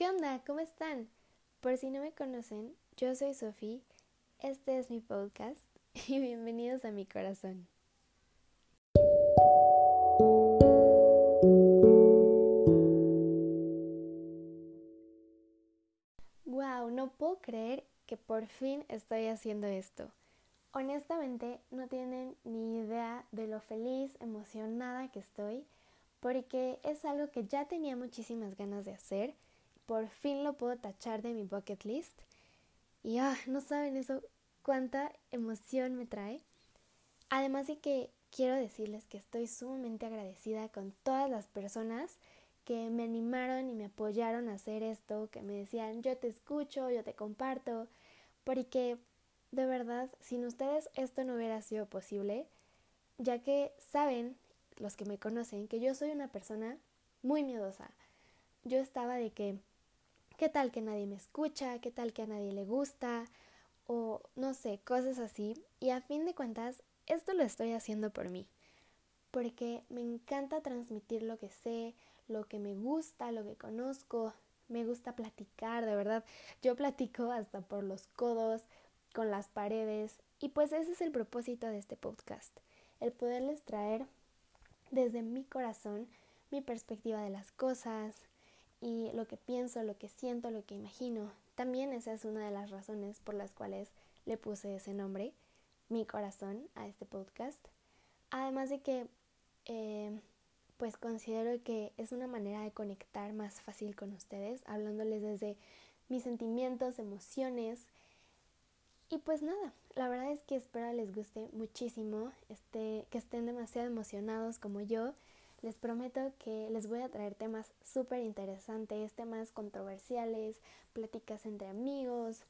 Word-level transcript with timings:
¿Qué 0.00 0.08
onda? 0.08 0.40
¿Cómo 0.46 0.60
están? 0.60 1.10
Por 1.60 1.76
si 1.76 1.90
no 1.90 2.00
me 2.00 2.12
conocen, 2.12 2.74
yo 2.96 3.14
soy 3.14 3.34
Sophie, 3.34 3.82
este 4.38 4.78
es 4.78 4.90
mi 4.90 4.98
podcast 4.98 5.60
y 6.08 6.18
bienvenidos 6.18 6.86
a 6.86 6.90
mi 6.90 7.04
corazón. 7.04 7.68
Wow, 16.46 16.90
no 16.90 17.10
puedo 17.18 17.36
creer 17.42 17.84
que 18.06 18.16
por 18.16 18.46
fin 18.46 18.86
estoy 18.88 19.26
haciendo 19.26 19.66
esto. 19.66 20.10
Honestamente, 20.72 21.60
no 21.70 21.88
tienen 21.88 22.36
ni 22.44 22.78
idea 22.78 23.26
de 23.32 23.48
lo 23.48 23.60
feliz, 23.60 24.16
emocionada 24.20 25.08
que 25.08 25.18
estoy, 25.18 25.66
porque 26.20 26.78
es 26.84 27.04
algo 27.04 27.30
que 27.30 27.44
ya 27.44 27.66
tenía 27.66 27.96
muchísimas 27.96 28.56
ganas 28.56 28.86
de 28.86 28.92
hacer. 28.92 29.34
Por 29.90 30.06
fin 30.06 30.44
lo 30.44 30.52
puedo 30.52 30.76
tachar 30.76 31.20
de 31.20 31.34
mi 31.34 31.42
bucket 31.42 31.84
list. 31.84 32.16
Y 33.02 33.18
ah, 33.18 33.36
no 33.48 33.60
saben 33.60 33.96
eso 33.96 34.22
cuánta 34.62 35.10
emoción 35.32 35.96
me 35.96 36.06
trae. 36.06 36.40
Además 37.28 37.66
de 37.66 37.80
que 37.80 38.08
quiero 38.30 38.54
decirles 38.54 39.08
que 39.08 39.18
estoy 39.18 39.48
sumamente 39.48 40.06
agradecida 40.06 40.68
con 40.68 40.92
todas 41.02 41.28
las 41.28 41.48
personas 41.48 42.18
que 42.64 42.88
me 42.88 43.02
animaron 43.02 43.68
y 43.68 43.74
me 43.74 43.86
apoyaron 43.86 44.48
a 44.48 44.54
hacer 44.54 44.84
esto, 44.84 45.28
que 45.32 45.42
me 45.42 45.54
decían 45.54 46.04
yo 46.04 46.16
te 46.16 46.28
escucho, 46.28 46.88
yo 46.88 47.02
te 47.02 47.14
comparto, 47.14 47.88
porque 48.44 48.96
de 49.50 49.66
verdad, 49.66 50.08
sin 50.20 50.44
ustedes 50.44 50.88
esto 50.94 51.24
no 51.24 51.34
hubiera 51.34 51.62
sido 51.62 51.86
posible, 51.86 52.46
ya 53.18 53.42
que 53.42 53.72
saben, 53.90 54.36
los 54.76 54.96
que 54.96 55.04
me 55.04 55.18
conocen, 55.18 55.66
que 55.66 55.80
yo 55.80 55.96
soy 55.96 56.10
una 56.12 56.28
persona 56.28 56.78
muy 57.24 57.42
miedosa. 57.42 57.90
Yo 58.62 58.78
estaba 58.78 59.16
de 59.16 59.30
que, 59.30 59.58
¿qué 60.40 60.48
tal 60.48 60.72
que 60.72 60.80
nadie 60.80 61.06
me 61.06 61.16
escucha? 61.16 61.80
¿Qué 61.80 61.90
tal 61.90 62.14
que 62.14 62.22
a 62.22 62.26
nadie 62.26 62.50
le 62.50 62.64
gusta? 62.64 63.26
O 63.86 64.22
no 64.36 64.54
sé, 64.54 64.80
cosas 64.86 65.18
así. 65.18 65.62
Y 65.80 65.90
a 65.90 66.00
fin 66.00 66.24
de 66.24 66.34
cuentas, 66.34 66.82
esto 67.06 67.34
lo 67.34 67.42
estoy 67.42 67.74
haciendo 67.74 68.08
por 68.08 68.30
mí. 68.30 68.46
Porque 69.32 69.82
me 69.90 70.00
encanta 70.00 70.62
transmitir 70.62 71.22
lo 71.24 71.36
que 71.36 71.50
sé, 71.50 71.94
lo 72.26 72.44
que 72.44 72.58
me 72.58 72.74
gusta, 72.74 73.32
lo 73.32 73.44
que 73.44 73.54
conozco. 73.54 74.32
Me 74.68 74.86
gusta 74.86 75.14
platicar, 75.14 75.84
de 75.84 75.94
verdad. 75.94 76.24
Yo 76.62 76.74
platico 76.74 77.30
hasta 77.30 77.60
por 77.60 77.84
los 77.84 78.06
codos, 78.16 78.62
con 79.12 79.30
las 79.30 79.48
paredes 79.48 80.20
y 80.38 80.48
pues 80.48 80.72
ese 80.72 80.92
es 80.92 81.02
el 81.02 81.10
propósito 81.10 81.66
de 81.66 81.76
este 81.76 81.96
podcast, 81.96 82.56
el 83.00 83.12
poderles 83.12 83.62
traer 83.62 84.06
desde 84.90 85.20
mi 85.20 85.42
corazón 85.42 86.08
mi 86.50 86.60
perspectiva 86.60 87.20
de 87.20 87.30
las 87.30 87.50
cosas 87.50 88.14
y 88.80 89.10
lo 89.12 89.26
que 89.26 89.36
pienso, 89.36 89.82
lo 89.82 89.96
que 89.98 90.08
siento, 90.08 90.50
lo 90.50 90.64
que 90.64 90.74
imagino. 90.74 91.30
También 91.54 91.92
esa 91.92 92.12
es 92.12 92.24
una 92.24 92.44
de 92.44 92.50
las 92.50 92.70
razones 92.70 93.20
por 93.20 93.34
las 93.34 93.52
cuales 93.52 93.88
le 94.26 94.36
puse 94.36 94.76
ese 94.76 94.94
nombre, 94.94 95.32
mi 95.88 96.06
corazón, 96.06 96.68
a 96.74 96.86
este 96.86 97.04
podcast. 97.06 97.58
Además 98.30 98.70
de 98.70 98.80
que 98.80 99.06
eh, 99.66 100.18
pues 100.76 100.96
considero 100.96 101.62
que 101.62 101.92
es 101.98 102.12
una 102.12 102.26
manera 102.26 102.62
de 102.62 102.70
conectar 102.70 103.32
más 103.32 103.60
fácil 103.60 103.94
con 103.94 104.12
ustedes, 104.12 104.62
hablándoles 104.66 105.22
desde 105.22 105.56
mis 106.08 106.22
sentimientos, 106.22 106.98
emociones, 106.98 107.80
y 109.12 109.18
pues 109.18 109.42
nada, 109.42 109.72
la 109.96 110.08
verdad 110.08 110.30
es 110.30 110.40
que 110.44 110.54
espero 110.54 110.92
les 110.92 111.12
guste 111.12 111.48
muchísimo, 111.52 112.30
este, 112.48 113.04
que 113.10 113.18
estén 113.18 113.44
demasiado 113.44 113.88
emocionados 113.88 114.58
como 114.58 114.80
yo. 114.80 115.14
Les 115.62 115.76
prometo 115.76 116.32
que 116.38 116.70
les 116.70 116.88
voy 116.88 117.00
a 117.00 117.08
traer 117.08 117.34
temas 117.34 117.72
súper 117.82 118.20
interesantes, 118.20 119.12
temas 119.12 119.50
controversiales, 119.52 120.60
pláticas 120.92 121.44
entre 121.44 121.68
amigos, 121.68 122.42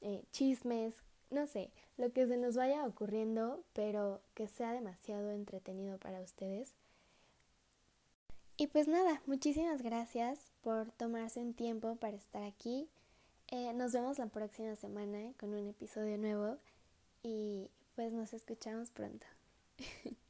eh, 0.00 0.22
chismes, 0.32 0.94
no 1.30 1.46
sé, 1.46 1.70
lo 1.96 2.12
que 2.12 2.26
se 2.26 2.36
nos 2.36 2.56
vaya 2.56 2.86
ocurriendo, 2.86 3.62
pero 3.72 4.20
que 4.34 4.48
sea 4.48 4.72
demasiado 4.72 5.30
entretenido 5.30 5.98
para 5.98 6.20
ustedes. 6.20 6.74
Y 8.56 8.66
pues 8.66 8.88
nada, 8.88 9.22
muchísimas 9.26 9.82
gracias 9.82 10.38
por 10.62 10.90
tomarse 10.92 11.40
un 11.40 11.54
tiempo 11.54 11.96
para 11.96 12.16
estar 12.16 12.42
aquí. 12.42 12.88
Eh, 13.48 13.72
nos 13.72 13.92
vemos 13.92 14.18
la 14.18 14.26
próxima 14.26 14.74
semana 14.76 15.32
con 15.38 15.54
un 15.54 15.68
episodio 15.68 16.18
nuevo 16.18 16.58
y 17.22 17.70
pues 17.94 18.12
nos 18.12 18.32
escuchamos 18.32 18.90
pronto. 18.90 19.26